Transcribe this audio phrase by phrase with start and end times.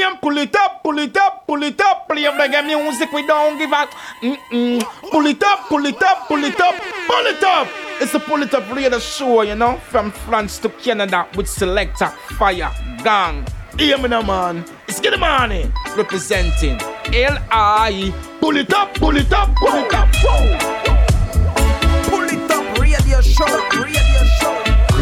[0.00, 2.08] Liam, pull it up, pull it up, pull it up.
[2.08, 3.70] Play reggae music, we don't give.
[3.70, 4.82] Mm-mm.
[5.10, 6.74] Pull it up, pull it up, pull it up,
[7.06, 7.68] pull it up.
[8.00, 12.06] It's a pull it up radio show, you know, from France to Canada with selector
[12.38, 12.70] Fire
[13.04, 13.46] Gang.
[13.78, 14.64] Hear me now, man.
[14.88, 16.80] It's Get Money representing
[17.12, 18.12] L.I.
[18.40, 20.08] Pull it up, pull it up, pull it up.
[20.22, 20.58] Whoa.
[22.08, 24.09] Pull it up, radio show, radio.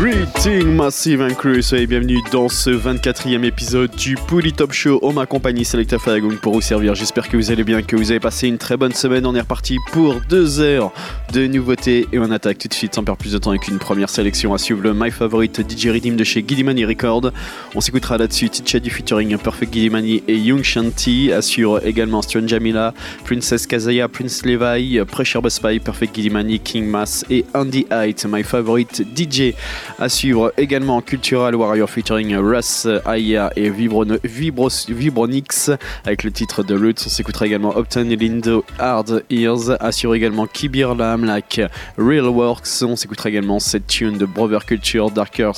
[0.01, 5.01] Greeting Massive and Crew, soyez bienvenue dans ce 24e épisode du Pouli Top Show.
[5.03, 6.95] En ma compagnie, Selecta Faragung pour vous servir.
[6.95, 9.27] J'espère que vous allez bien, que vous avez passé une très bonne semaine.
[9.27, 10.93] On est reparti pour deux heures
[11.33, 13.81] de nouveautés et on attaque tout de suite sans perdre plus de temps avec une
[13.81, 17.33] première sélection à suivre le My Favorite DJ Redeem de chez Gidimani Record.
[17.75, 21.33] On s'écoutera là-dessus du featuring Perfect Gidimani et Young Shanti.
[21.33, 22.95] Assure également Strange Jamila,
[23.25, 29.03] Princess Kazaya, Prince Levi, Pressure Bus Perfect Gidimani, King Mass et Andy Height, My Favorite
[29.17, 29.55] DJ.
[29.99, 35.71] À suivre également Cultural Warrior featuring Russ Aya et Vibro, Vibro, Vibronix
[36.05, 37.05] avec le titre de Roots.
[37.07, 39.77] On s'écoutera également Upton Lindo Hard Ears.
[39.81, 41.61] Assure également Kibir Lamlak
[41.97, 42.83] Real Works.
[42.83, 45.53] On s'écoutera également cette tune de Brother Culture Darker,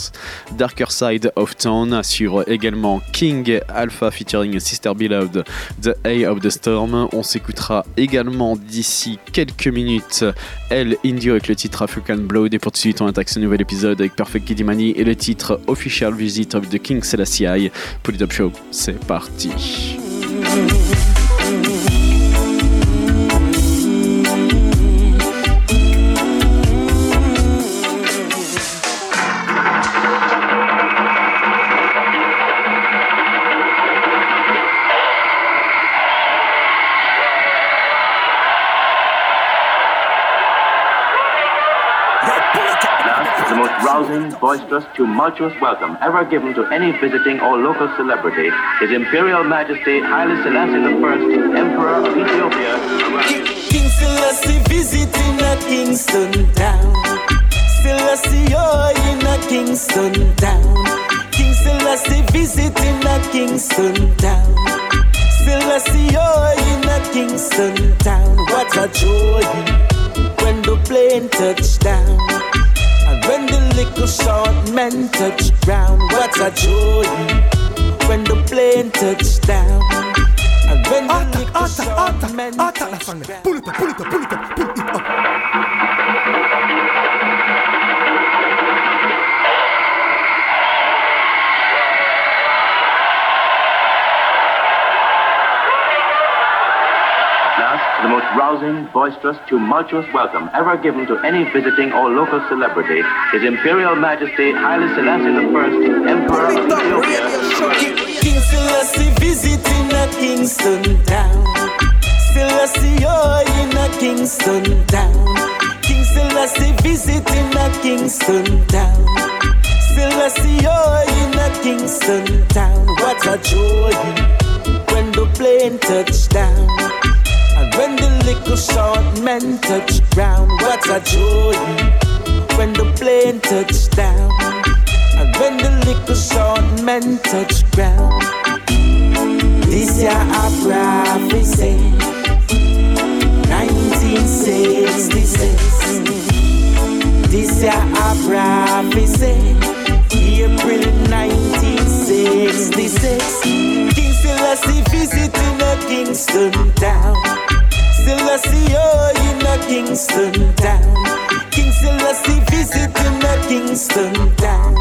[0.57, 1.93] Darker Side of Town.
[1.93, 5.45] Assure également King Alpha featuring Sister Beloved
[5.83, 7.09] The A of the Storm.
[7.13, 10.25] On s'écoutera également d'ici quelques minutes
[10.71, 12.55] El Indio avec le titre African Blood.
[12.55, 15.17] Et pour tout de suite, on attaque ce nouvel épisode avec Perfect Gidimani et le
[15.17, 17.71] titre Official Visit of the King Selassie.
[18.03, 19.97] Polydop Show, c'est parti.
[44.11, 50.01] Rousing, boisterous, tumultuous welcome ever given to any visiting or local celebrity, His Imperial Majesty
[50.01, 52.75] Haile Selassie I, Emperor of Ethiopia.
[53.69, 56.95] King Selassie visiting a Kingston town.
[57.83, 61.31] Selassie oh in a Kingston town.
[61.33, 64.55] King Selassie visiting a Kingston town.
[65.45, 68.37] Selassie oh in a Kingston town.
[68.51, 69.45] What a joy
[70.43, 72.70] when the plane touched down.
[73.11, 77.03] And when the little short men touch ground, what a joy
[78.07, 79.83] when the plane touched down.
[80.71, 83.43] And when the little short men touch ground.
[83.43, 85.70] Pull it up, pull it up, pull it up, pull it up.
[98.21, 103.97] Most rousing, boisterous, tumultuous welcome ever given to any visiting or local celebrity, His Imperial
[103.97, 108.21] Majesty Haile Selassie I, Emperor of Pull it up, Ethiopia.
[108.21, 111.45] King Selassie visiting a Kingston town.
[112.33, 115.81] Selassie oh in a Kingston town.
[115.83, 119.07] King Selassie visiting a Kingston town.
[119.95, 122.87] Selassie oh in a Kingston town.
[123.01, 123.95] What a joy
[124.93, 127.20] when the plane touched down.
[127.77, 130.51] When the little short men touch ground.
[130.63, 131.55] What a joy
[132.57, 134.31] when the plane touched down.
[135.19, 138.23] And when the little short men touch ground,
[139.71, 141.77] this year a prophecy,
[143.49, 146.01] 1966.
[147.31, 149.35] This year a prophecy,
[150.13, 153.43] April 1966.
[153.95, 157.10] King Selassie visiting a Kingston town.
[159.81, 160.95] Kingston town.
[161.51, 164.75] King Selassie visiting a Kingston town.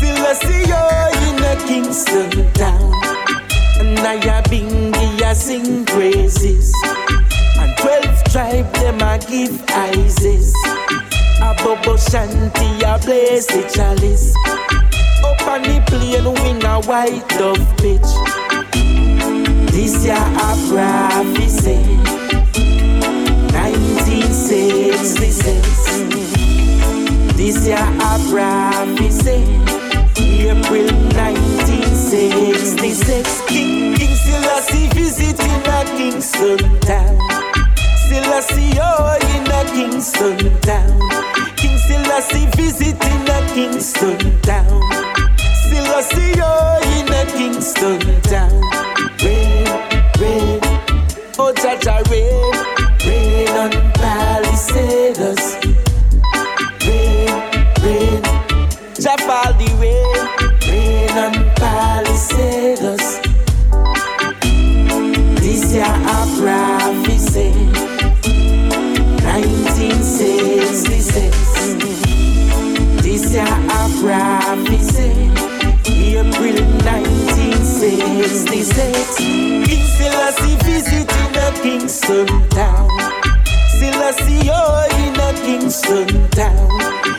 [0.00, 2.92] Selassie oh in a Kingston town.
[3.78, 6.72] And I a bingy a sing praises.
[7.58, 10.54] And twelve tribe them a give Isis.
[11.42, 14.34] A bobo shanty a blaze the chalice.
[15.24, 18.12] Up on the plane win a white dove pitch.
[19.72, 20.56] This year a
[24.06, 24.14] prophecy.
[24.96, 27.34] 1966.
[27.36, 29.42] This year a prophecy.
[30.46, 33.40] April 1966.
[33.48, 37.18] King, King Selassie visiting a Kingston town.
[38.08, 41.00] Selassie oh in a Kingston town.
[41.56, 44.80] King Selassie visiting a Kingston town.
[45.68, 48.60] Selassie oh in a Kingston town.
[49.22, 49.66] Rain,
[50.20, 50.60] rain,
[51.38, 52.54] oh Jaja rain,
[53.04, 53.95] rain on
[78.76, 79.66] 1966.
[79.66, 82.88] King Selassie visiting a Kingston town.
[83.78, 86.68] Selassie oh in a Kingston town.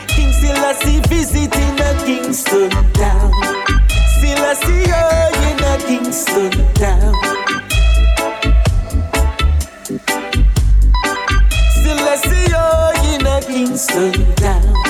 [0.06, 3.32] King Selassie visiting a Kingston town.
[4.20, 7.14] Selassie oh in a Kingston town.
[11.82, 14.87] Selassie oh in a Kingston town.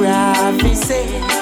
[0.00, 1.20] Prophecy.
[1.20, 1.39] April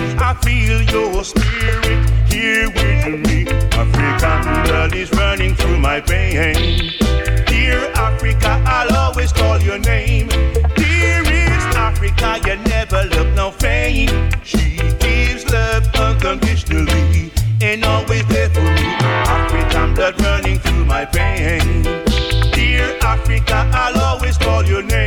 [0.00, 3.46] I feel your spirit here with me.
[3.72, 6.96] African blood is running through my veins.
[7.46, 10.28] Dear Africa, I'll always call your name.
[10.76, 14.30] Dearest Africa, you never look no fame.
[14.42, 17.30] She gives love unconditionally
[17.60, 18.86] and always there for me.
[19.36, 21.86] African blood running through my veins.
[22.54, 24.99] Dear Africa, I'll always call your name.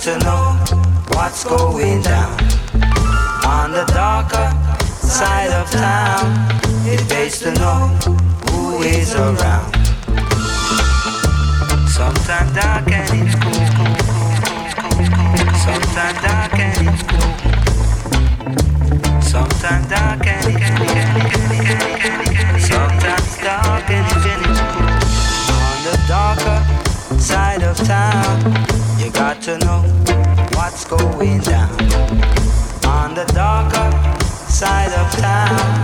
[0.00, 0.56] to know
[1.08, 2.32] what's going down
[3.44, 4.50] on the darker
[5.06, 6.48] side of town.
[6.86, 7.88] It pays to know
[8.48, 9.74] who is around.
[11.86, 13.54] Sometimes dark and it's cool.
[15.66, 17.34] Sometimes dark and it's cool.
[19.20, 20.96] Sometimes dark and it's cool.
[22.58, 24.96] Sometimes dark and it's cool.
[25.60, 26.58] On the darker
[27.20, 28.40] side of town,
[28.98, 29.79] you got to know
[31.00, 31.70] going down
[32.84, 33.90] on the darker
[34.50, 35.79] side of town.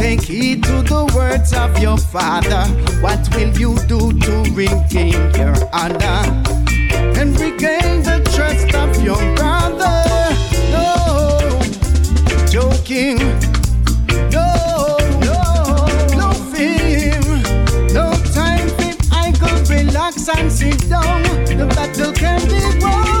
[0.00, 2.64] Take heed to the words of your father.
[3.02, 6.24] What will you do to regain your honor
[7.20, 10.00] and regain the trust of your brother?
[10.72, 11.60] No
[12.48, 13.18] joking.
[14.32, 15.38] No, no,
[16.16, 17.20] no fear.
[17.92, 18.96] No time, fit.
[19.12, 21.24] I can relax and sit down.
[21.44, 23.19] The battle can be won.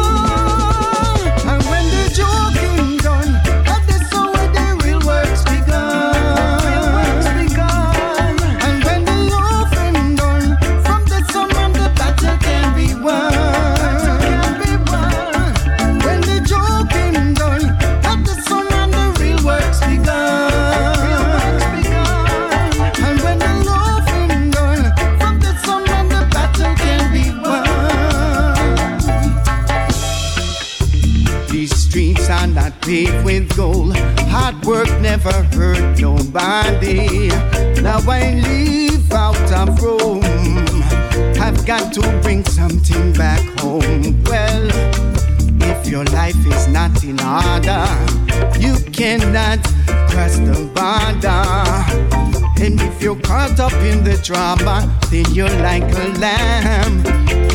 [35.30, 37.28] never hurt nobody.
[37.82, 40.22] Now I live out of Rome.
[41.38, 44.22] I've got to bring something back home.
[44.24, 44.68] Well,
[45.62, 47.86] if your life is not in order,
[48.58, 49.62] you cannot
[50.10, 51.44] cross the border.
[52.62, 57.49] And if you're caught up in the drama, then you're like a lamb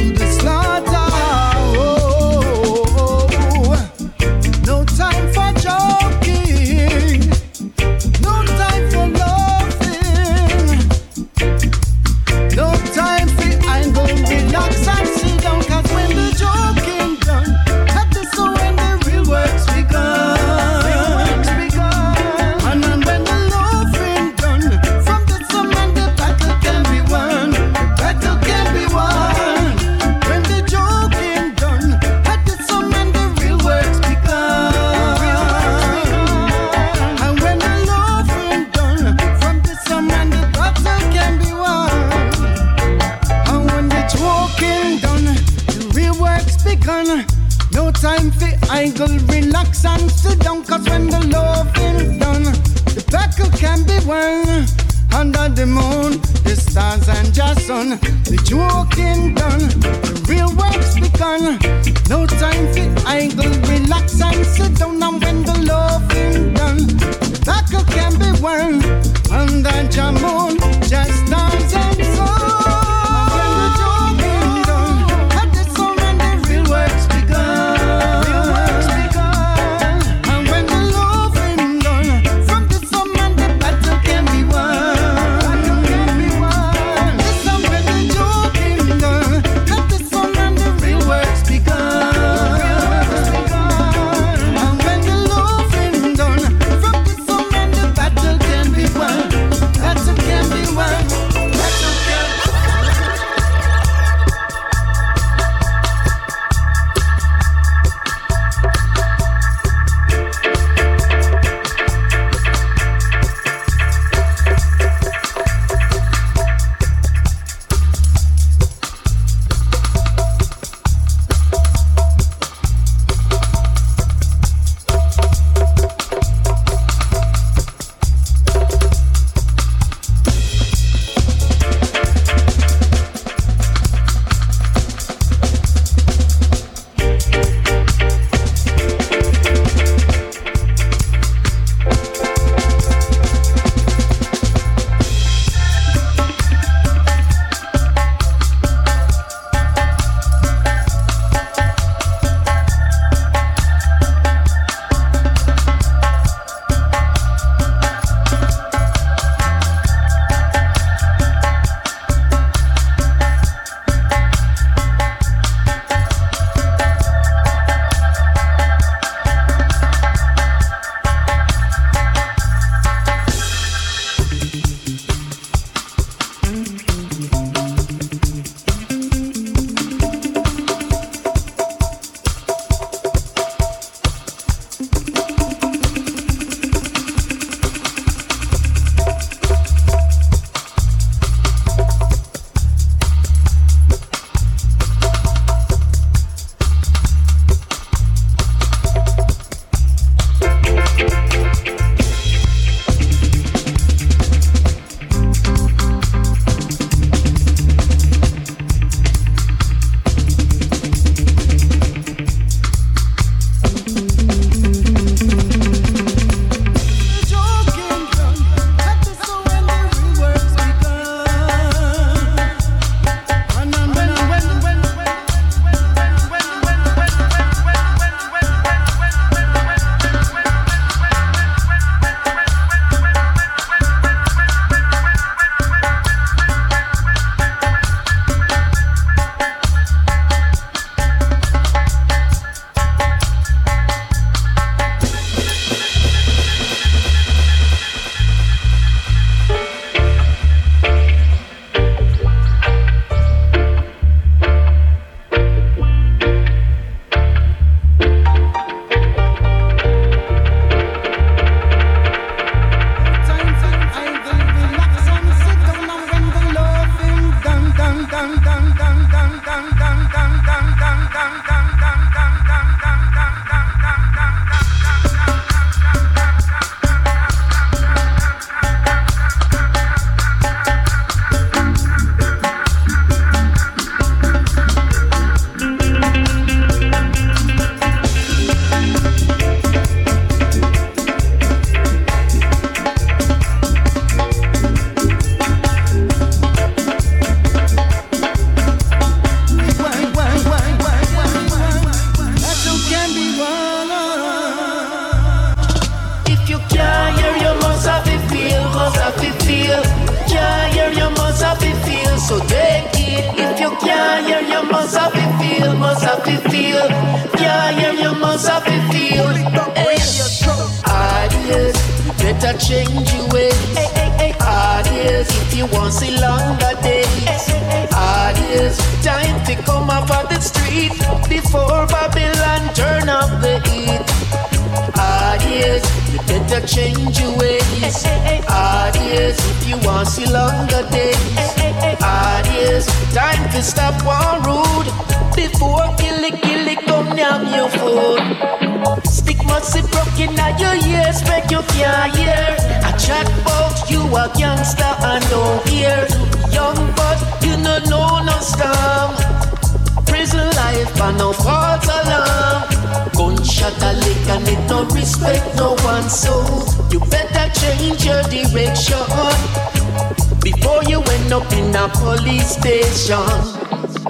[371.36, 373.20] up in a police station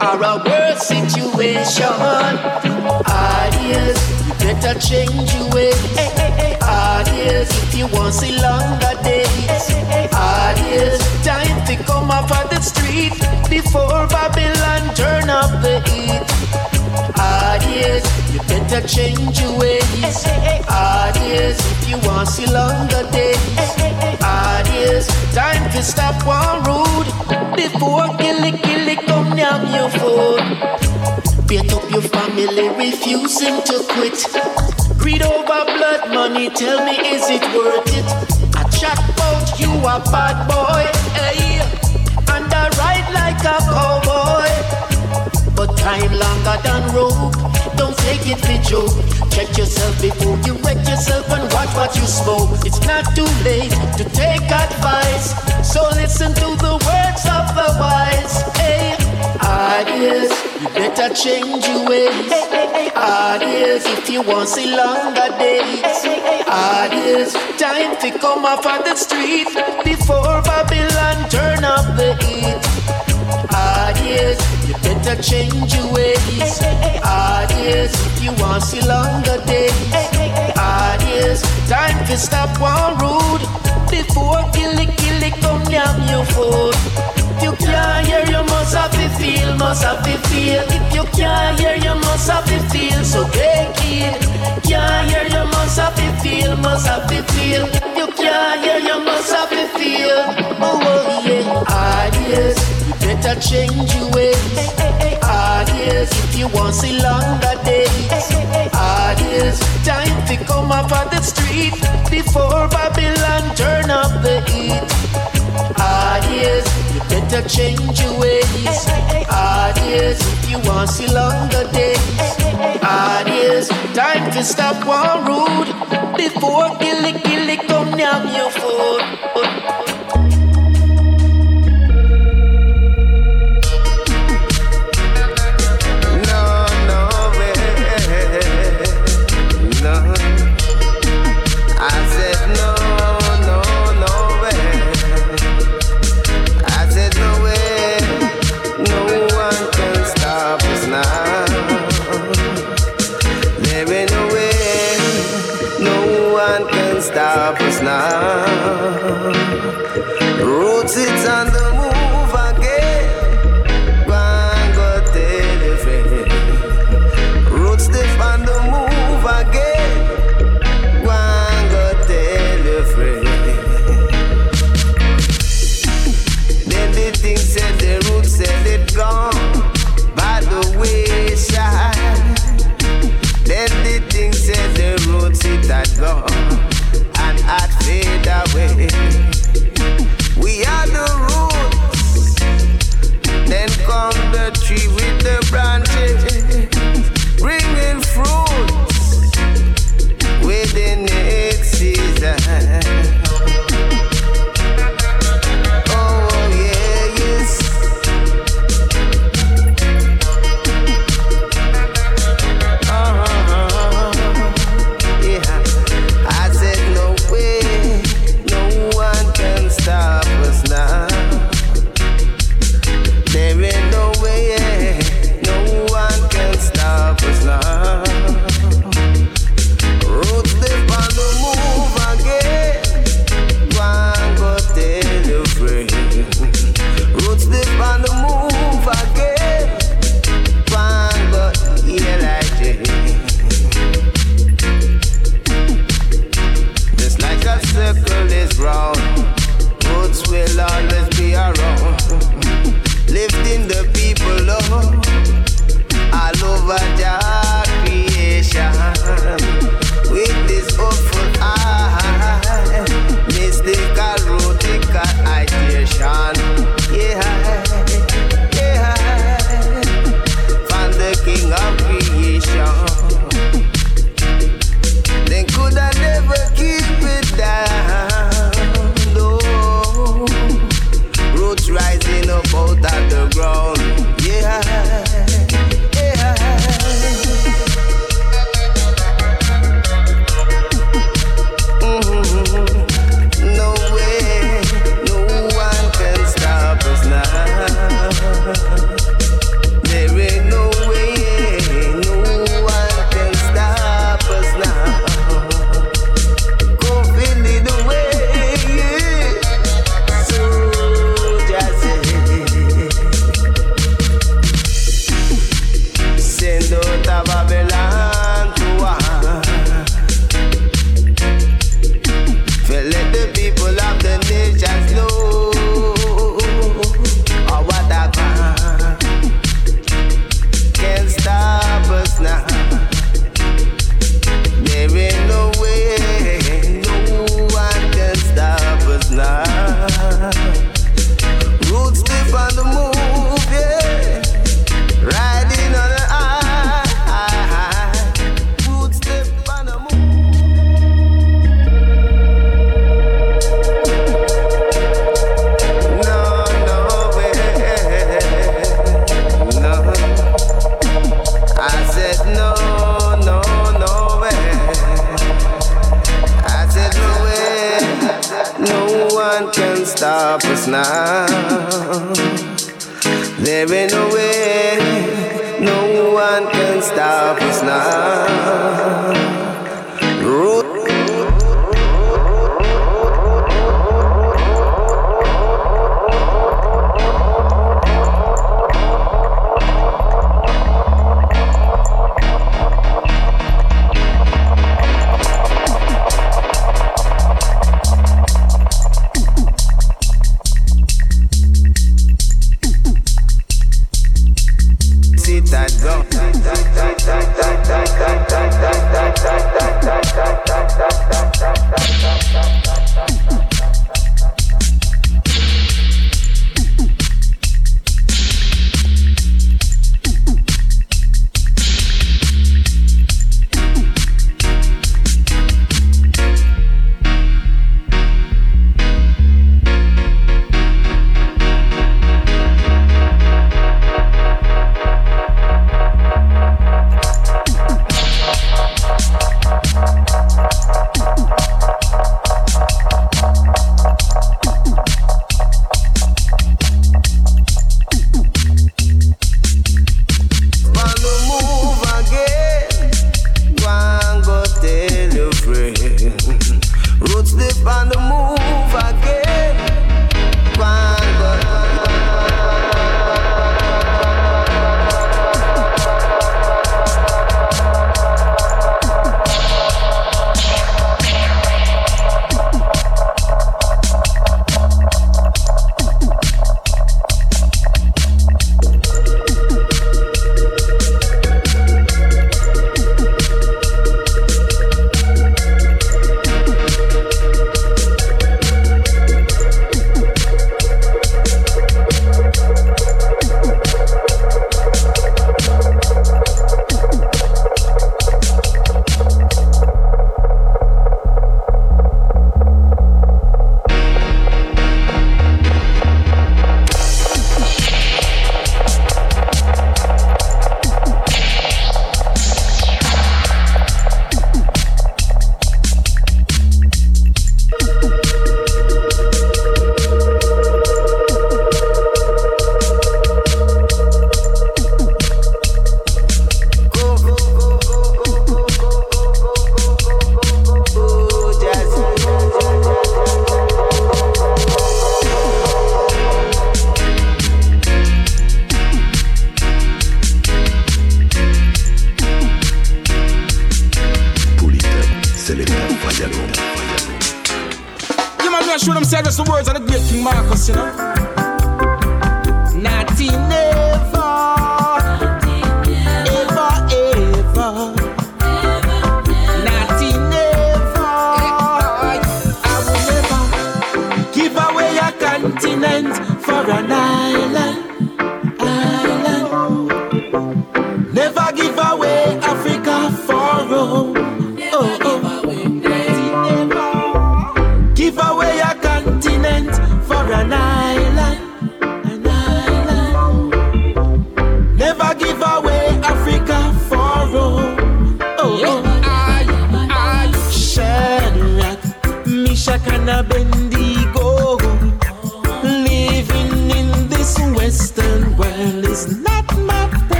[0.00, 1.84] or a worse situation.
[2.64, 5.76] You better change your ways.
[6.62, 9.64] Ideas, if you want see longer days.
[10.12, 13.14] Ideas, time to come up on the street
[13.48, 16.24] before Babylon turn up the heat.
[17.18, 20.26] Ideas, you better change your ways.
[20.68, 23.60] Ideas, if you want see longer days.
[24.22, 27.10] Ideas, time to stop one rude
[27.56, 31.39] before killy killy come down your food.
[31.50, 34.22] Beat up your family, refusing to quit.
[35.02, 38.06] Read over blood money, tell me is it worth it?
[38.54, 40.86] I chat about you a bad boy,
[41.18, 41.58] hey,
[42.30, 44.46] and I ride like a cowboy.
[45.56, 47.34] But time longer than rope.
[47.76, 48.94] Don't take it for joke.
[49.32, 52.64] Check yourself before you wreck yourself and watch what you smoke.
[52.64, 55.34] It's not too late to take advice.
[55.66, 58.42] So listen to the words of the wise.
[58.56, 58.89] Hey,
[59.50, 60.30] ideas,
[60.60, 62.32] you better change your ways.
[62.96, 65.82] Ideas, if you want see longer days.
[66.46, 69.48] Ideas, time to come off on the street
[69.84, 72.60] before Babylon turn up the heat.
[73.52, 76.62] Ideas, you better change your ways.
[77.02, 79.74] Ideas, if you want see longer days.
[80.56, 86.74] Ideas, time to stop one rude before killy killy come down your food.
[87.42, 90.62] If you can't hear, you must have to feel, must have to feel.
[90.68, 93.04] If you can't hear, you must have to feel.
[93.04, 94.14] So take it.
[94.64, 97.66] Can't hear, you must have to feel, must have to feel.
[97.66, 100.18] If you can't hear, you must have to feel.
[100.62, 102.06] Oh, oh yeah.
[102.06, 105.29] Ideas, you better change your ways.
[105.80, 108.12] Ideas, if you want see longer days.
[108.74, 111.72] Ideas, time to come up on the street
[112.10, 114.84] before Babylon turn up the heat.
[115.80, 118.88] Ideas, you better change your ways.
[119.30, 122.20] Ideas, if you want see longer days.
[122.84, 125.72] Ideas, time to stop one rude
[126.18, 129.59] before killy killy come down your food.
[194.70, 196.19] Tree with the branches,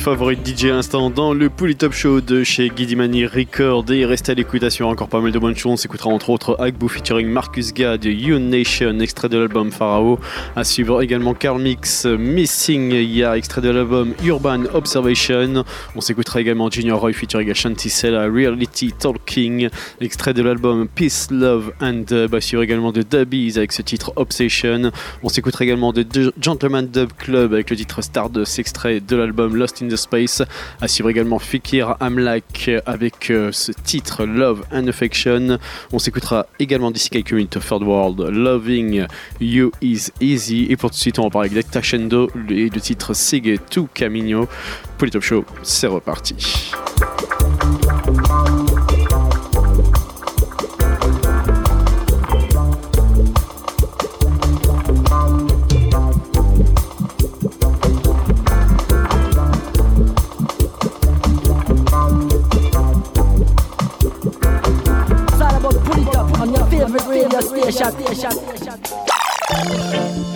[0.00, 4.32] My favorite DJ instant dans le Pouli Top Show de chez Guidimani Record et restez
[4.32, 5.72] à l'écoutation encore pas mal de bonnes choses.
[5.72, 10.18] On s'écoutera entre autres Agbo featuring Marcus Gad You Nation extrait de l'album Pharaoh.
[10.56, 15.64] À suivre également Carl Mix Missing Ya extrait de l'album Urban Observation.
[15.94, 19.68] On s'écoutera également Junior Roy featuring Ashanti Sella Reality Talking
[20.00, 22.34] extrait de l'album Peace Love and Dub.
[22.34, 24.92] À suivre également de Dubbies avec ce titre Obsession.
[25.22, 29.82] On s'écoutera également de Gentleman Dub Club avec le titre Stardust extrait de l'album Lost
[29.82, 30.42] in the Space.
[30.80, 35.58] À suivre également Fikir Amlak avec euh, ce titre Love and Affection.
[35.92, 39.06] On s'écoutera également d'ici quelques minutes Third World Loving
[39.40, 40.66] You Is Easy.
[40.70, 43.82] Et pour tout de suite, on va parler avec Tashendo et le titre Sigue Tu
[43.92, 44.48] Camino.
[44.96, 46.72] Pour les Top Show, c'est reparti.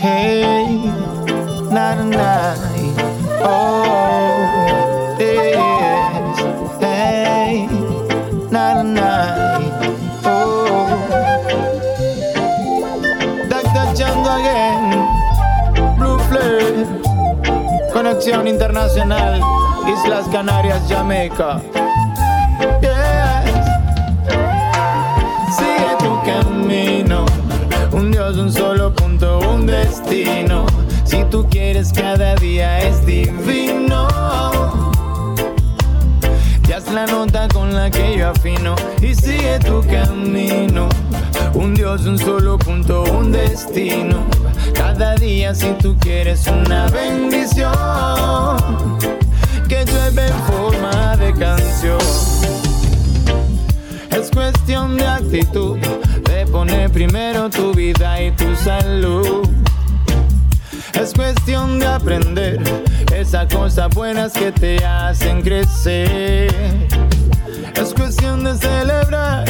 [0.01, 0.77] Hey,
[1.71, 2.95] night and night.
[3.45, 6.39] Oh, yes.
[6.81, 7.67] Hey,
[8.51, 9.73] night and night.
[10.25, 10.89] Oh,
[13.51, 13.87] Dr.
[13.95, 14.85] Django again.
[15.99, 16.87] Blue Flare.
[17.93, 19.43] Conexión internacional.
[19.87, 21.61] Islas Canarias, Jamaica.
[28.05, 30.67] Un Dios, un solo punto, un destino.
[31.05, 34.09] Si tú quieres, cada día es divino.
[36.69, 38.75] Ya es la nota con la que yo afino.
[39.01, 40.87] Y sigue tu camino.
[41.55, 44.23] Un Dios, un solo punto, un destino.
[44.75, 47.73] Cada día, si tú quieres, una bendición.
[49.67, 51.99] Que llueve en forma de canción.
[54.11, 55.79] Es cuestión de actitud,
[56.55, 59.49] de poner primero tu vida y tu salud.
[61.01, 62.61] Es cuestión de aprender
[63.15, 66.55] esas cosas buenas que te hacen crecer.
[67.75, 69.45] Es cuestión de celebrar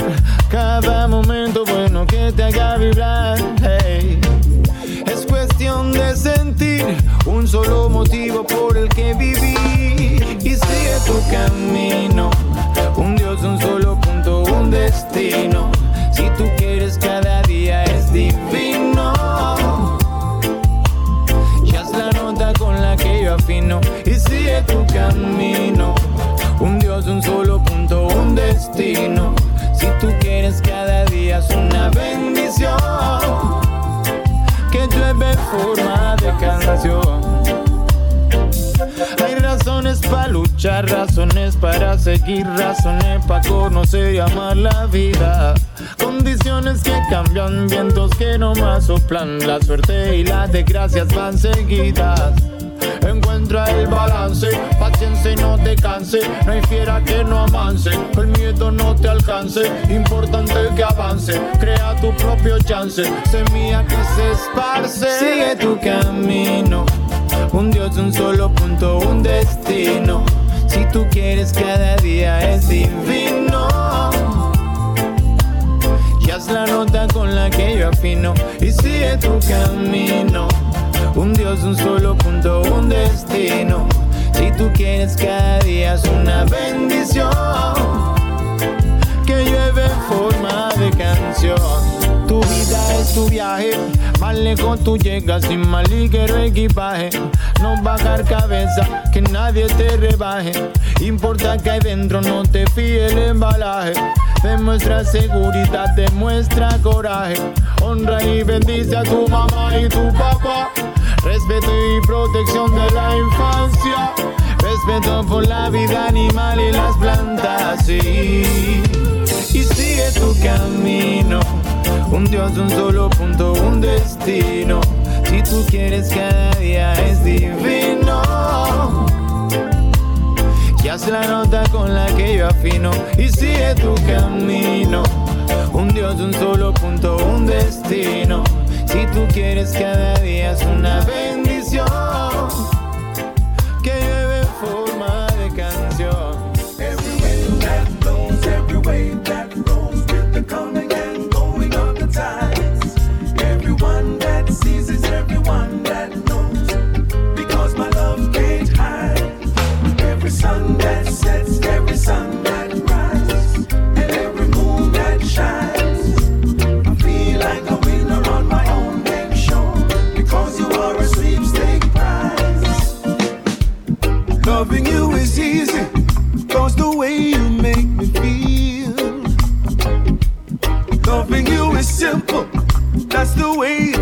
[0.51, 3.39] cada momento bueno que te haga vibrar.
[5.07, 6.85] Es cuestión de sentir
[7.27, 12.31] un solo motivo por el que vivir y sigue tu camino.
[12.97, 15.71] Un Dios, un solo punto, un destino
[18.15, 19.13] divino.
[21.65, 25.95] Ya es la nota con la que yo afino y sigue tu camino.
[26.61, 29.35] Un Dios, un solo punto, un destino.
[29.77, 32.79] Si tú quieres cada día es una bendición.
[34.71, 37.25] Que llueve forma de canción.
[39.25, 45.55] Hay razones para luchar, razones para seguir, razones para conocer y amar la vida.
[46.17, 49.45] Condiciones que cambian, vientos que no más soplan.
[49.45, 52.33] La suerte y las desgracias van seguidas.
[53.03, 54.49] Encuentra el balance,
[54.79, 56.21] paciencia y no te canse.
[56.47, 59.63] No hay fiera que no avance, el miedo no te alcance.
[59.91, 63.03] Importante que avance, crea tu propio chance.
[63.31, 65.19] Semilla que se esparce.
[65.19, 66.87] Sigue tu camino.
[67.53, 70.25] Un Dios, un solo punto, un destino.
[70.69, 73.44] Si tú quieres, cada día es divino.
[76.51, 78.35] La nota con la que yo afino.
[78.61, 80.47] Y sigue tu camino.
[81.15, 83.89] Un Dios, un solo punto, un destino.
[84.35, 87.31] Si tú quieres cada día es una bendición
[89.27, 92.04] que llueve en forma de canción.
[92.27, 93.73] Tu vida es tu viaje,
[94.19, 97.11] más lejos tú llegas sin mal ligero equipaje.
[97.61, 100.53] No bajar cabeza, que nadie te rebaje.
[101.01, 103.93] Importa que hay dentro, no te fíe el embalaje.
[104.43, 107.37] Demuestra seguridad, demuestra coraje.
[107.83, 110.71] Honra y bendice a tu mamá y tu papá.
[111.23, 114.13] Respeto y protección de la infancia.
[114.59, 117.87] Respeto por la vida animal y las plantas.
[117.87, 118.43] Sí.
[119.53, 121.41] Y sigue tu camino.
[122.11, 124.81] Un Dios, un solo punto, un destino.
[125.25, 129.07] Si tú quieres cada día es divino.
[130.83, 132.91] Y haz la nota con la que yo afino.
[133.19, 135.03] Y sigue tu camino.
[135.73, 138.45] Un Dios, un solo punto, un destino.
[138.87, 142.74] Si tú quieres cada día es una bendición
[182.05, 182.45] simple,
[183.09, 183.94] that's the way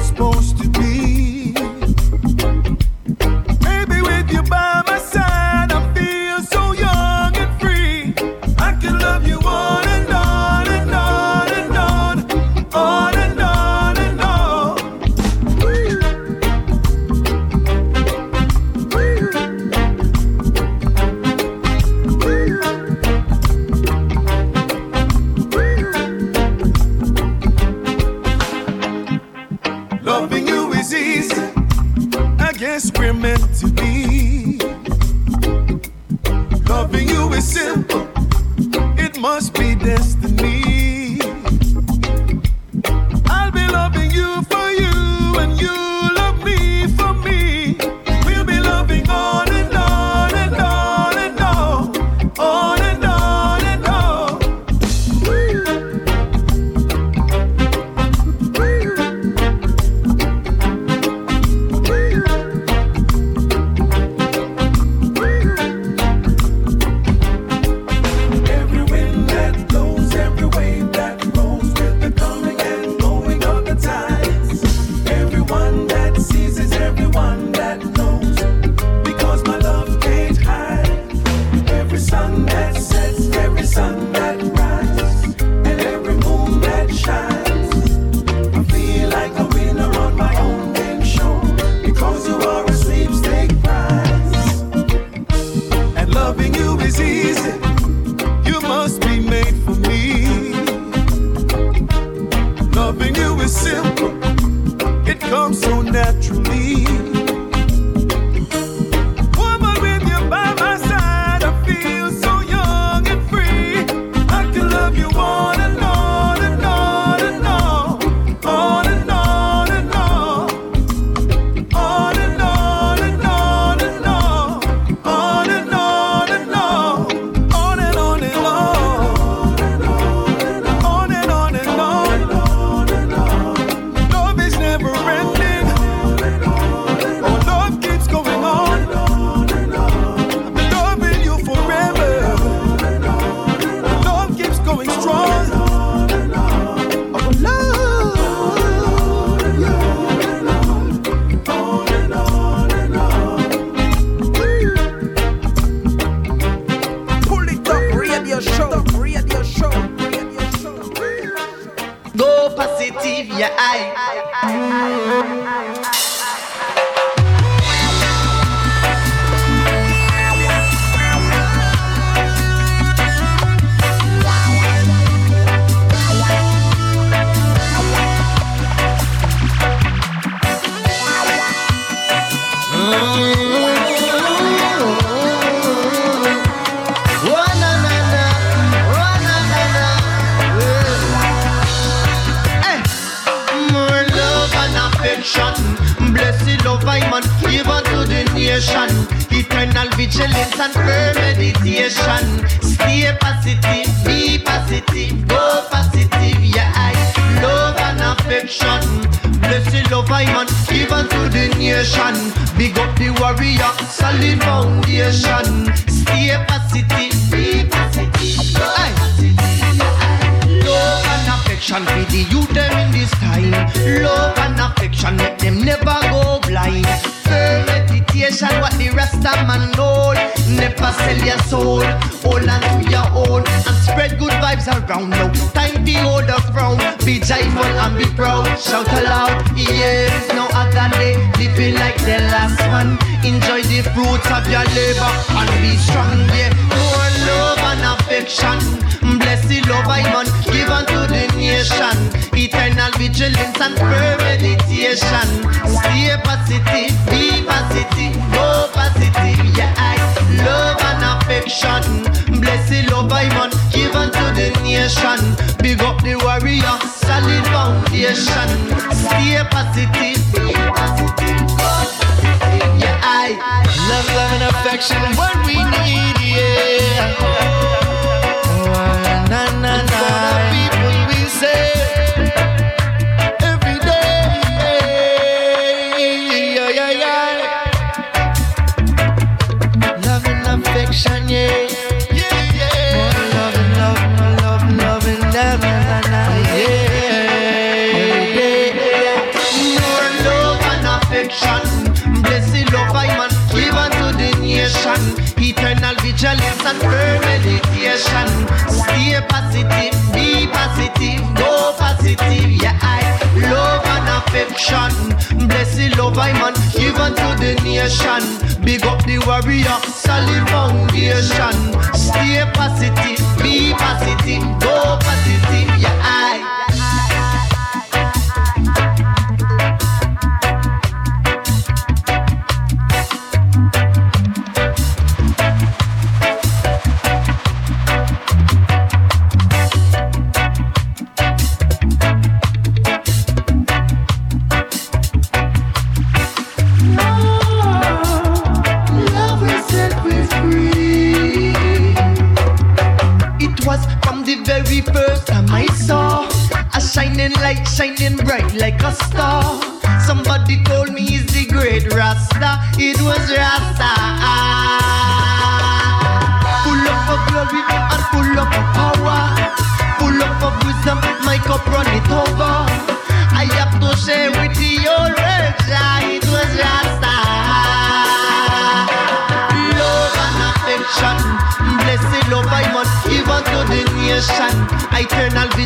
[305.39, 308.29] Eternal vigilance and firm meditation.
[308.69, 312.51] Stay positive, be positive, go positive.
[312.63, 313.03] Yeah, I
[313.51, 315.49] love and affection.
[315.49, 318.23] Bless the love I man, given to the nation.
[318.65, 321.57] Big up the warrior, solid foundation.
[321.95, 325.72] Stay positive, be positive, go positive.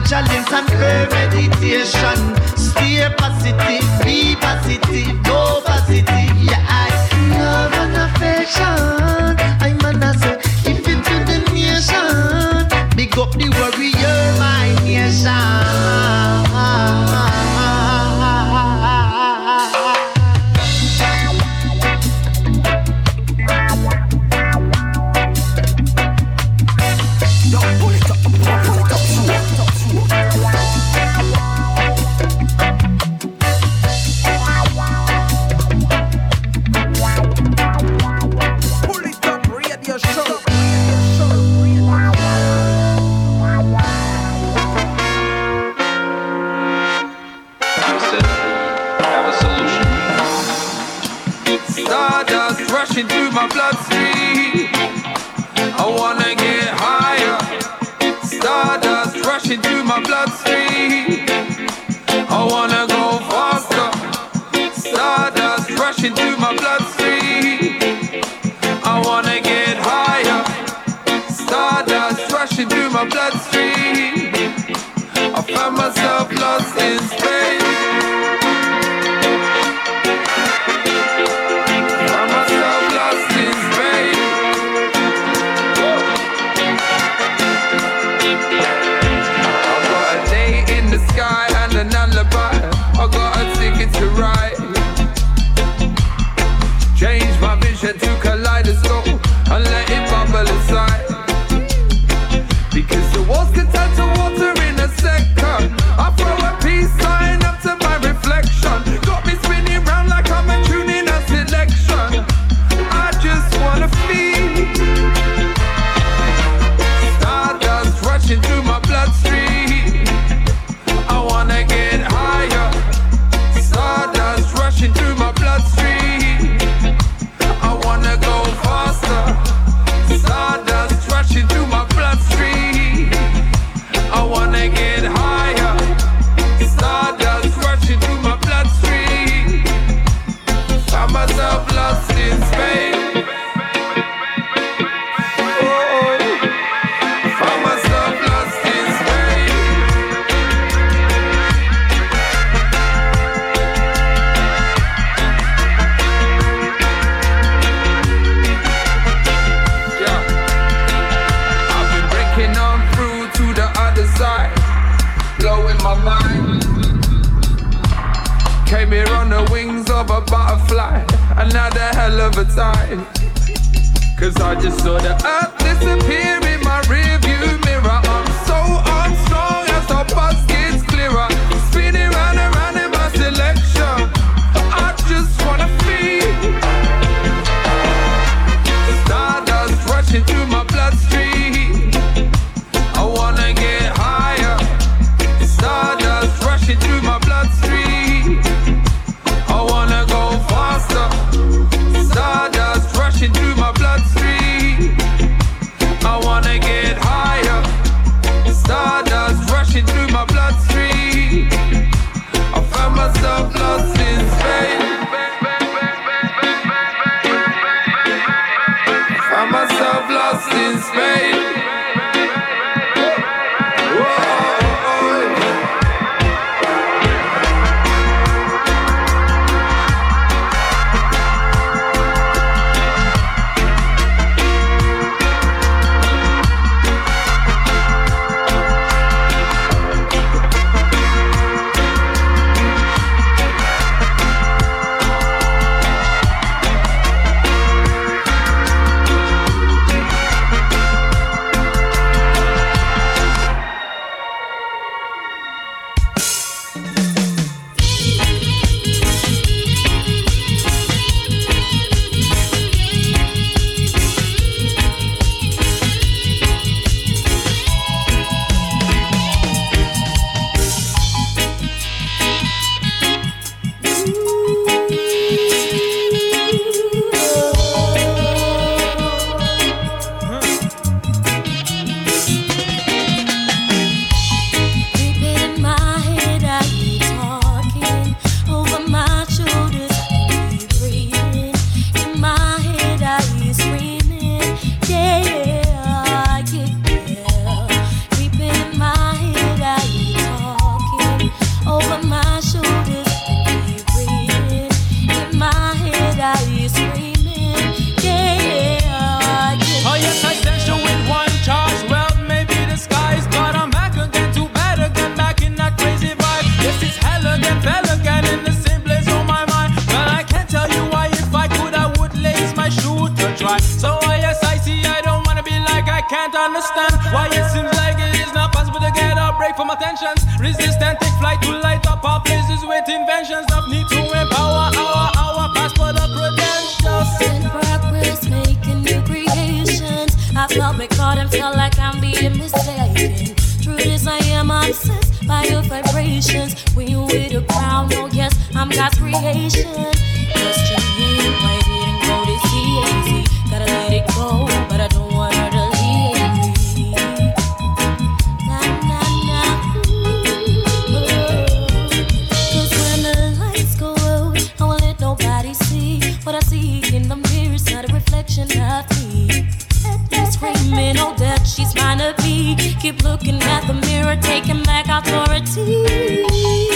[0.08, 2.18] challenge and prayer meditation.
[2.56, 6.30] Stay positive, be positive, go positive.
[6.46, 6.90] Yeah, I
[7.38, 9.36] love and affection.
[9.60, 12.68] I'm an answer, If it to the nation.
[12.96, 15.34] Big up the warrior, my nation.
[370.32, 372.56] screaming, oh, that she's mine to be.
[372.80, 376.75] Keep looking at the mirror, taking back authority.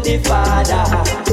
[0.00, 1.27] The Father.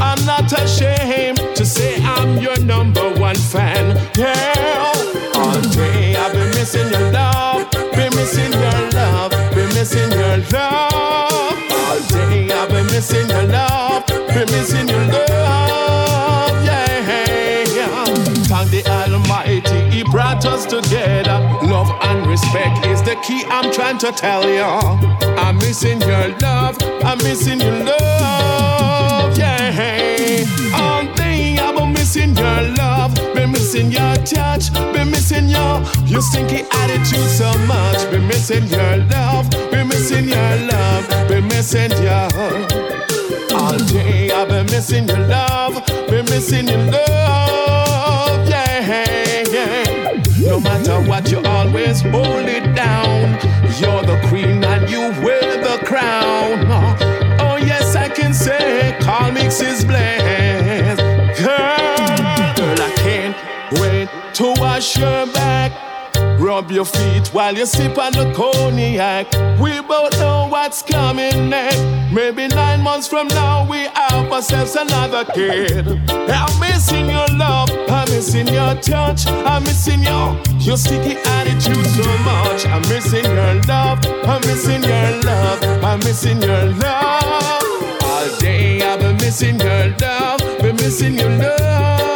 [0.00, 4.49] I'm not ashamed to say I'm your number one fan, girl.
[22.30, 24.62] Respect is the key I'm trying to tell you.
[25.42, 30.44] I'm missing your love, I'm missing your love, yeah.
[30.74, 36.22] All day I've been missing your love, been missing your touch, been missing your your
[36.22, 37.98] stinky attitude so much.
[38.10, 42.30] Been missing your love, been missing your love, been missing your.
[43.58, 49.19] All day I've been missing your love, been missing your love, yeah.
[50.62, 53.32] No matter what, you always hold it down.
[53.80, 56.66] You're the queen and you wear the crown.
[57.40, 60.98] Oh yes, I can say, call mix is blessed,
[61.38, 62.54] girl.
[62.56, 63.36] Girl, I can't
[63.80, 65.89] wait to wash your back.
[66.40, 69.30] Rub your feet while you sip on the cognac.
[69.60, 71.78] We both know what's coming next.
[72.10, 75.86] Maybe nine months from now we have ourselves another kid.
[76.08, 82.08] I'm missing your love, I'm missing your touch, I'm missing your your sticky attitude so
[82.24, 82.64] much.
[82.66, 87.62] I'm missing your love, I'm missing your love, I'm missing your love.
[88.02, 92.09] All day I've been missing your love, been missing your love,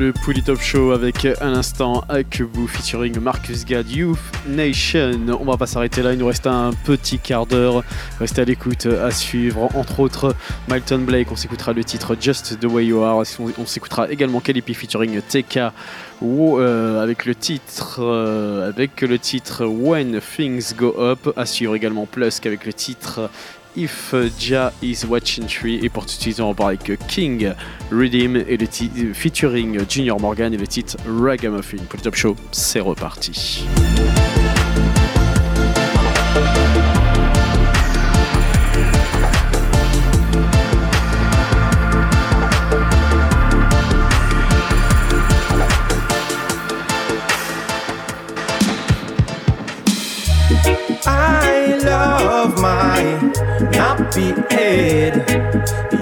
[0.00, 4.18] le Pouli Top Show avec un instant Akubu featuring Marcus Gad Youth
[4.48, 5.12] Nation.
[5.38, 7.84] On va pas s'arrêter là, il nous reste un petit quart d'heure.
[8.18, 9.68] Restez à l'écoute, à suivre.
[9.76, 10.34] Entre autres,
[10.70, 13.22] Milton Blake, on s'écoutera le titre Just the Way You Are.
[13.58, 15.60] On, s'écoutera également Kalipi featuring TK
[16.22, 21.28] Wo- euh, avec le titre euh, avec le titre When Things Go Up.
[21.36, 23.28] À suivre également Plusk avec le titre
[23.76, 27.52] If Jah is Watching Tree et pour tout de suite on va avec King
[27.92, 31.78] Redeem et le featuring Junior Morgan et le titre Ragamuffin.
[31.88, 33.64] Pour le top show c'est reparti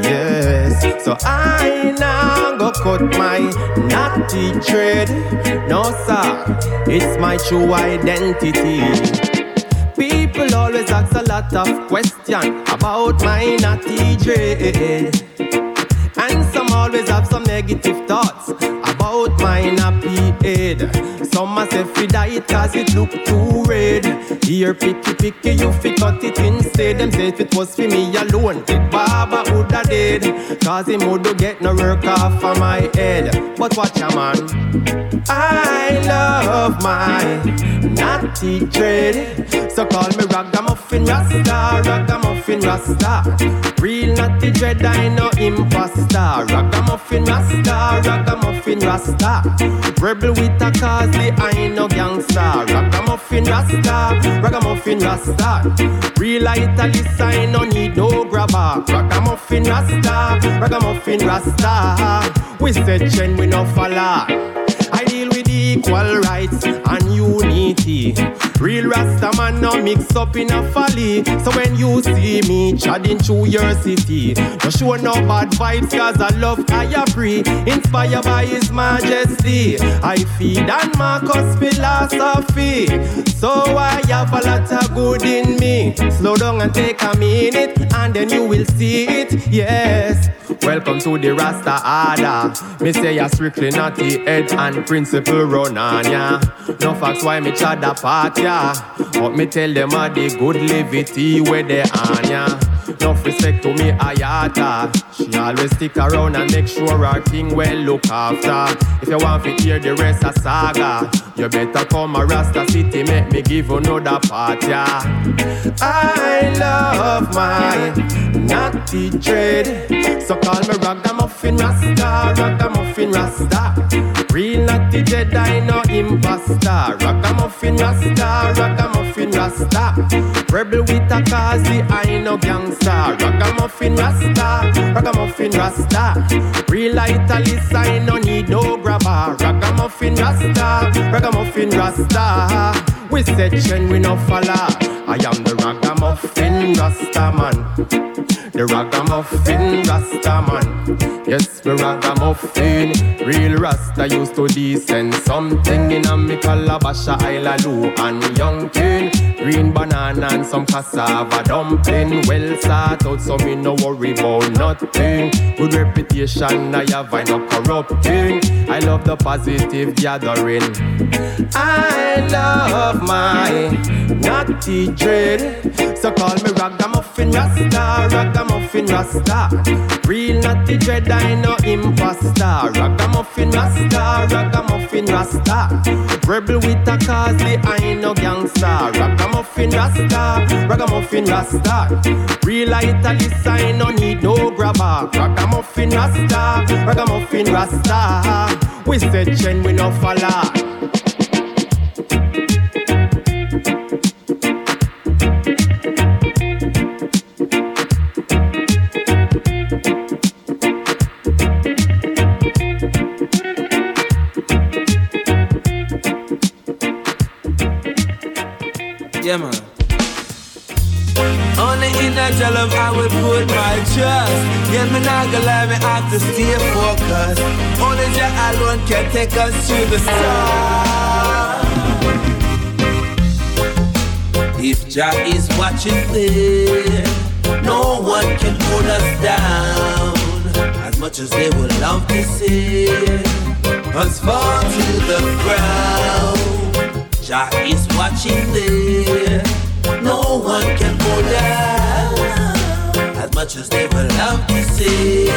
[0.02, 3.38] Yes, so I now go cut my
[3.88, 5.08] natty dread.
[5.68, 8.80] No, sir, it's my true identity.
[9.96, 15.24] People always ask a lot of questions about my natty dread.
[16.18, 21.17] And some always have some negative thoughts about my nappy head.
[21.38, 24.04] Some a say fi dye it cause it look too red.
[24.42, 26.98] Here picky picky you fi cut it instead.
[26.98, 30.24] Them say if it was for me alone, it Baba woulda dead.
[30.60, 33.56] Cause him woulda get no work off of my head.
[33.56, 35.22] But watch a man.
[35.28, 37.22] I love my
[37.84, 39.70] natty dread.
[39.70, 43.72] So call me ragamuffin rasta, ragamuffin rasta.
[43.80, 46.46] Real natty dread, I know imposter.
[46.52, 49.42] Ragamuffin rasta, ragamuffin rasta.
[50.00, 52.64] Rebel with a cause, I know gangster.
[52.72, 55.62] Ragamuffin rasta, ragamuffin rasta.
[56.18, 58.84] Real italist, I no need no grabber.
[58.92, 62.32] Ragamuffin rasta, ragamuffin rasta.
[62.60, 64.26] We said Chen, we no follow.
[64.92, 67.57] I deal with equal rights and unity.
[68.60, 71.22] Real Rasta man no mix up in a folly.
[71.24, 76.20] So when you see me chatting through your city, no show no bad vibes cause
[76.20, 77.40] I love I free.
[77.66, 79.78] Inspired by his majesty.
[79.80, 82.86] I feed on Marcus philosophy.
[83.32, 85.94] So I have a lot of good in me.
[86.10, 89.46] Slow down and take a minute and then you will see it.
[89.48, 90.28] Yes.
[90.62, 92.84] Welcome to the Rasta Order.
[92.84, 96.40] Me say you're strictly naughty head and principle run on ya.
[96.80, 98.74] No facts why me chat apart ya.
[99.12, 102.46] But me tell them all the good levity where they on ya.
[102.88, 104.88] Enough respect to me Ayata.
[105.12, 108.78] She always stick around and make sure her king well look after.
[109.02, 113.02] If you want to hear the rest of saga, you better come a Rasta City,
[113.02, 115.02] make me give another part, yeah.
[115.82, 117.92] I love my
[118.34, 120.22] natty dread.
[120.22, 123.74] So call me ragamuffin rasta, ragamuffin rasta.
[124.32, 126.96] Real natty dread, I know imposter.
[127.04, 129.94] Ragamuffin rasta, ragamuffin rasta.
[130.52, 133.16] Rebel with a cause, the I know gangster.
[133.24, 136.26] Ragamuffin rasta, ragamuffin rasta.
[136.68, 139.36] Real italist, I no need no grabber.
[139.40, 142.84] Ragamuffin rasta, ragamuffin rasta.
[143.10, 144.68] We said Chen, we no follow.
[145.06, 148.27] I am the ragamuffin rasta man.
[148.58, 151.24] The ragamuffin rasta man.
[151.28, 152.90] Yes, we ragamuffin.
[153.24, 159.12] Real rasta used to descend something in a me calabash, Ilaloo and young king.
[159.36, 162.26] Green banana and some cassava dumpling.
[162.26, 165.30] Well sort out, so me no worry about nothing.
[165.56, 168.40] Good reputation, I have, I no corrupting.
[168.68, 170.64] I love the positive gathering.
[171.54, 173.70] I love my
[174.18, 175.96] naughty dread.
[175.96, 178.47] So call me ragamuffin rasta, ragamuffin
[178.86, 179.48] rasta.
[180.06, 182.70] Real naughty dread, I know imposter.
[182.80, 185.82] Ragamuffin rasta, ragamuffin rasta.
[186.26, 188.66] Rebel with a cause, the I know gangster.
[188.98, 192.00] Ragamuffin rasta, ragamuffin rasta.
[192.44, 195.08] Real italist, I no need no grabber.
[195.12, 198.58] Ragamuffin rasta, ragamuffin rasta.
[198.86, 200.67] We said Chen, we no follow.
[219.28, 219.52] Yeah, man.
[221.60, 224.32] Only in that your love I will put my trust.
[224.72, 227.42] Yeah, me not gonna lie, me have to stay focused.
[227.76, 231.60] Only Jah alone can take us through the storm.
[234.64, 237.04] If Jah is watching there,
[237.62, 240.16] no one can hold us down.
[240.88, 242.88] As much as they would love to see
[243.92, 246.47] us fall to the ground.
[247.28, 249.42] Jah is watching there.
[250.00, 252.16] No one can go down.
[253.18, 255.28] As much as they would love to see.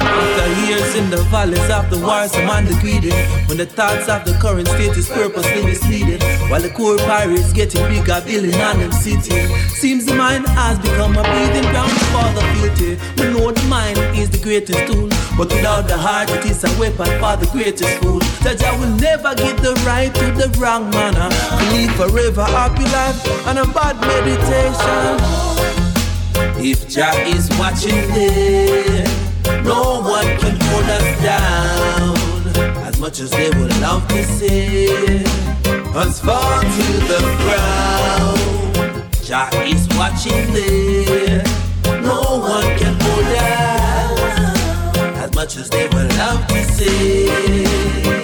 [0.00, 3.12] After years in the valleys of the war, some man the greedy.
[3.46, 6.18] When the thoughts of the current state is purposely misleading.
[6.50, 9.46] While the core pirates getting bigger, building on them city.
[9.68, 12.98] Seems the mind has become a breathing ground for the guilty.
[13.22, 15.08] We know the mind is the greatest tool.
[15.38, 18.18] But without the heart, it is a weapon for the greatest fool.
[18.42, 21.30] That I will never give the right to the wrong manner.
[21.70, 25.22] Believe forever, happy life, and a bad meditation.
[26.58, 29.06] If Jah is watching there,
[29.62, 32.86] no one can hold us down.
[32.88, 35.49] As much as they would love to see
[35.96, 38.38] us fall to the ground.
[39.22, 41.42] Jah is watching there,
[42.02, 44.18] no one can hold down.
[45.16, 48.19] As much as they would love to see.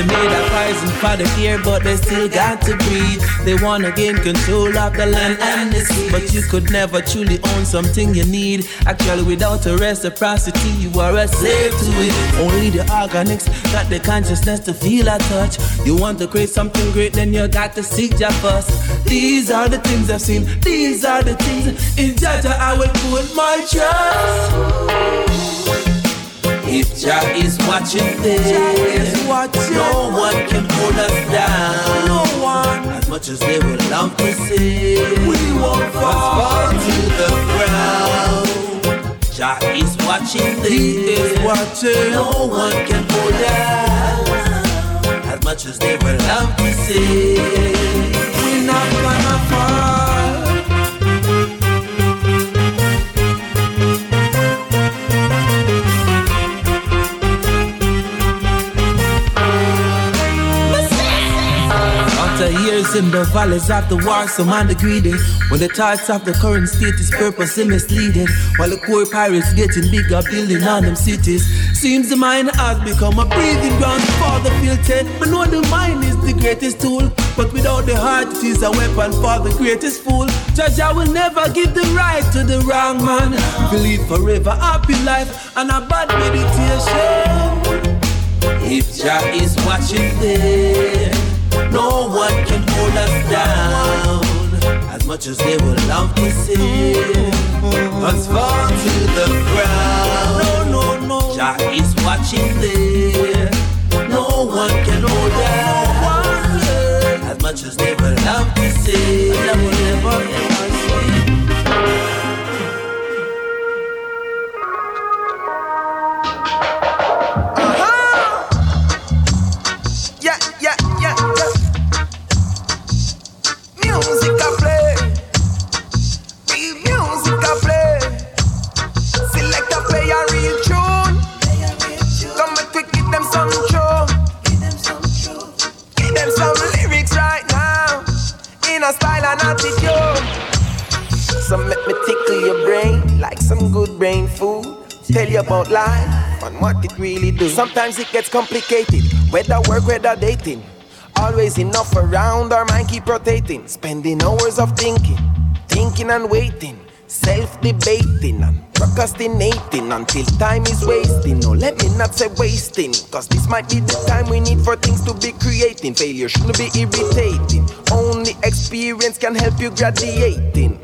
[0.00, 3.22] They made a poison for the air, but they still got to breathe.
[3.44, 6.10] They wanna gain control of the land and the sea.
[6.10, 8.66] But you could never truly own something you need.
[8.86, 12.14] Actually, without a reciprocity, you are a slave to it.
[12.40, 13.44] Only the organics
[13.74, 15.58] got the consciousness to feel a touch.
[15.84, 18.70] You want to create something great, then you got to seek Jah first.
[19.04, 20.48] These are the things I've seen.
[20.62, 24.80] These are the things in Jaja I will put my trust.
[26.72, 32.06] If Jah is watching this, no one can hold us down.
[32.06, 32.88] No one.
[32.90, 39.18] As much as they would love to see, we won't fall to the ground.
[39.34, 40.70] Jah is watching this.
[40.70, 42.12] He is watching.
[42.12, 44.28] No one can hold us.
[45.26, 47.34] As much as they would love to see,
[48.44, 50.09] we're not gonna fall.
[63.00, 65.16] In the valleys of the war, some man greedy.
[65.48, 68.28] When the thoughts of the current state is purposely misleading.
[68.56, 71.42] While the core pirates getting bigger, building on them cities.
[71.72, 75.08] Seems the mind has become a breathing ground for the filthy.
[75.18, 77.10] But know the mind is the greatest tool.
[77.36, 80.28] But without the heart, it is a weapon for the greatest fool.
[80.54, 83.32] Judge, I will never give the right to the wrong man.
[83.70, 87.40] Believe forever, happy life, and a bad meditation.
[88.62, 91.09] If Jah is watching there,
[91.70, 94.24] no one can hold us down.
[94.90, 96.94] As much as they would love to see
[98.10, 100.70] us fall to the ground.
[100.70, 101.36] No, no, no.
[101.36, 103.50] Jah is watching there.
[104.08, 106.68] No one can hold us.
[107.24, 109.30] As much as they would love to see.
[146.60, 147.48] What it really do.
[147.48, 150.62] Sometimes it gets complicated, whether work, whether dating.
[151.16, 153.66] Always enough around, our mind keep rotating.
[153.66, 155.18] Spending hours of thinking,
[155.68, 156.78] thinking and waiting.
[157.06, 161.40] Self-debating and procrastinating until time is wasting.
[161.40, 164.76] No, let me not say wasting, cause this might be the time we need for
[164.76, 165.94] things to be creating.
[165.94, 167.68] Failure shouldn't be irritating.
[167.90, 170.78] Only experience can help you graduating.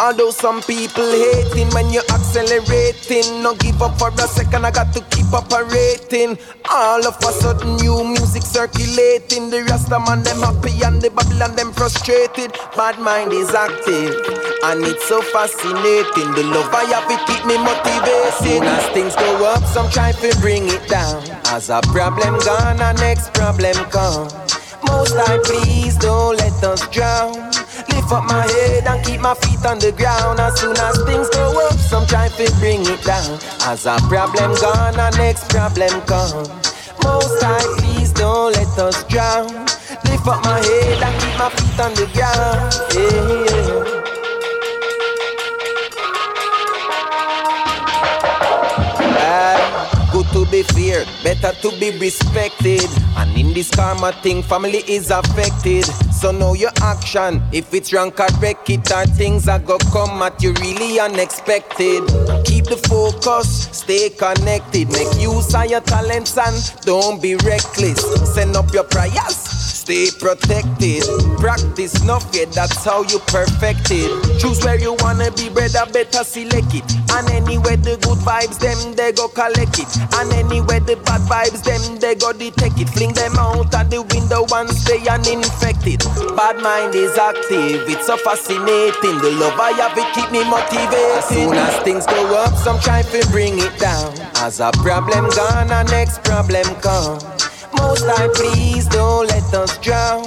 [0.00, 4.66] Although some people hating when you're accelerating, no give up for a second.
[4.66, 6.36] I got to keep operating.
[6.70, 9.50] All of a sudden, new music circulating.
[9.50, 12.52] The Rasta man them happy and the Babylon them frustrated.
[12.76, 14.18] Bad mind is active
[14.64, 16.32] and it's so fascinating.
[16.34, 18.66] The love I have it keep me motivated.
[18.66, 21.22] As things go up, some try to bring it down.
[21.54, 24.28] As a problem gone, a next problem come.
[24.88, 27.53] Most I please don't let us drown.
[27.90, 30.40] Lift up my head and keep my feet on the ground.
[30.40, 33.38] As soon as things go up, some try to bring it down.
[33.62, 36.46] As a problem gone, a next problem come.
[37.02, 39.48] Most I please don't let us drown.
[40.06, 42.72] Lift up my head and keep my feet on the ground.
[42.94, 44.04] Yeah.
[49.06, 52.86] Ah, Good to be feared, better to be respected.
[53.16, 55.84] And in this karma thing, family is affected.
[56.24, 57.42] So know your action.
[57.52, 62.00] If it's wrong, correct it, or things are gonna come at you really unexpected.
[62.46, 64.90] Keep the focus, stay connected.
[64.90, 66.56] Make use of your talents and
[66.86, 68.00] don't be reckless.
[68.34, 69.63] Send up your prayers.
[69.84, 71.04] Stay protected.
[71.36, 74.08] Practice enough, fear, that's how you perfect it.
[74.40, 76.88] Choose where you wanna be, brother, better select it.
[77.12, 79.84] And anywhere the good vibes, them they go collect it.
[80.16, 82.88] And anywhere the bad vibes, them they go detect it.
[82.96, 86.00] Fling them out at the window and stay uninfected.
[86.32, 89.20] Bad mind is active, it's so fascinating.
[89.20, 91.20] The love I have, it keep me motivated.
[91.20, 94.16] As soon as things go up, some try to bring it down.
[94.40, 97.20] As a problem gone, a next problem come.
[97.78, 100.24] Most I please don't let us drown.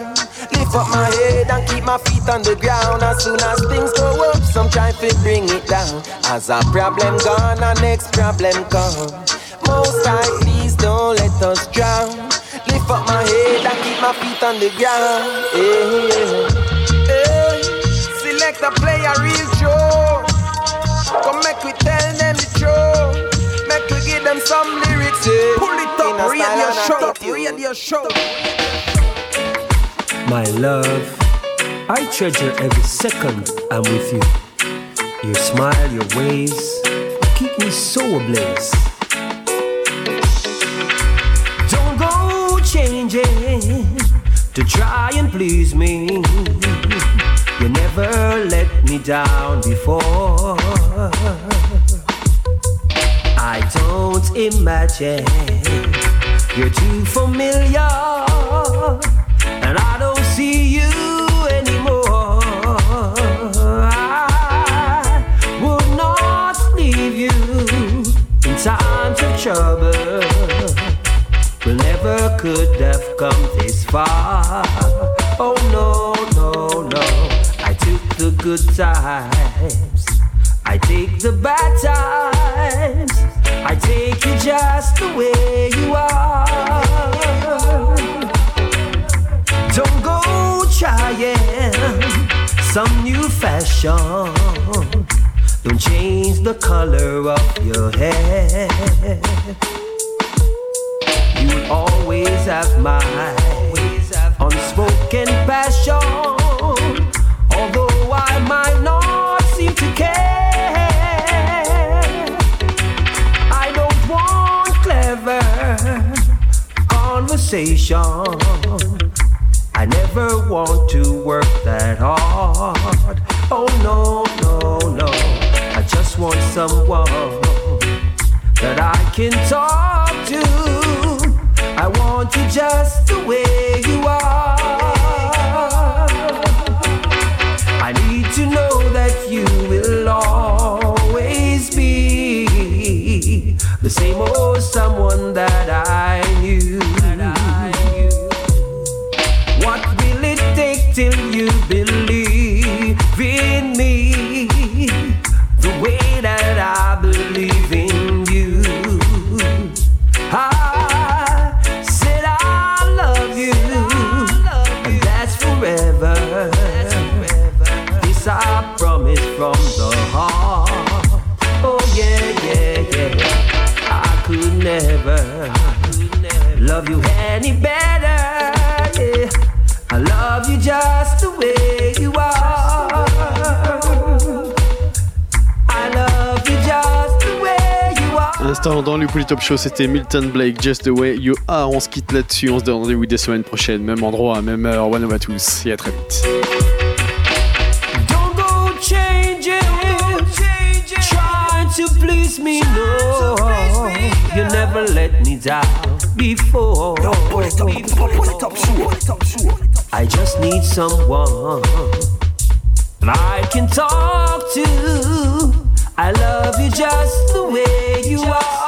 [0.54, 3.04] Lift up my head and keep my feet on the ground.
[3.04, 6.02] As soon as things go up, some try to bring it down.
[6.26, 9.12] As a problem gone, a next problem come.
[9.68, 12.10] Most I please don't let us drown.
[12.68, 15.26] Lift up my head and keep my feet on the ground.
[15.56, 16.68] Yeah.
[17.08, 17.62] Hey.
[18.22, 19.47] Select a play a real
[27.52, 28.04] radio show.
[30.28, 31.18] My love,
[31.90, 34.22] I treasure every second I'm with you.
[35.24, 36.82] Your smile, your ways
[37.36, 38.72] keep me so ablaze.
[41.72, 43.08] Don't go changing
[44.54, 46.22] to try and please me.
[47.62, 48.10] You never
[48.46, 50.58] let me down before.
[53.40, 55.26] I don't imagine
[56.58, 57.88] you're too familiar,
[59.46, 60.90] and I don't see you
[61.52, 62.42] anymore.
[63.94, 65.24] I
[65.62, 67.30] would not leave you
[68.44, 70.24] in times of trouble.
[71.64, 74.64] We never could have come this far.
[75.40, 77.06] Oh no, no, no.
[77.64, 79.97] I took the good times.
[80.70, 83.12] I take the bad times.
[83.64, 86.46] I take you just the way you are.
[89.72, 91.74] Don't go trying
[92.74, 93.96] some new fashion.
[95.64, 98.68] Don't change the color of your hair.
[101.40, 103.00] You'll always have my
[104.38, 106.37] unspoken passion.
[117.50, 118.02] Conversation.
[119.74, 123.22] I never want to work that hard.
[123.50, 125.08] Oh no, no, no.
[125.08, 127.06] I just want someone
[128.62, 130.44] that I can talk to.
[131.78, 134.58] I want you just the way you are.
[137.82, 142.46] I need to know that you will always be
[143.82, 146.47] the same old someone that I knew.
[174.68, 175.50] Never
[176.60, 178.20] love you any better.
[179.00, 179.30] Yeah.
[179.90, 183.06] I love you just the way you are.
[185.70, 188.84] I love you just the way you are.
[188.84, 191.70] Dans le Top Show, c'était Milton Blake, Just the Way You Are.
[191.72, 194.90] On se quitte là-dessus, on se donne rendez-vous des semaines prochaines, même endroit, même heure.
[194.90, 196.26] One à tous et à très vite.
[198.10, 199.62] Don't go changing,
[201.10, 202.87] trying to please me, no.
[204.78, 205.66] Never let me down
[206.16, 206.96] before.
[209.92, 211.64] I just need someone
[213.02, 215.72] I can talk to.
[215.98, 218.67] I love you just the way you are.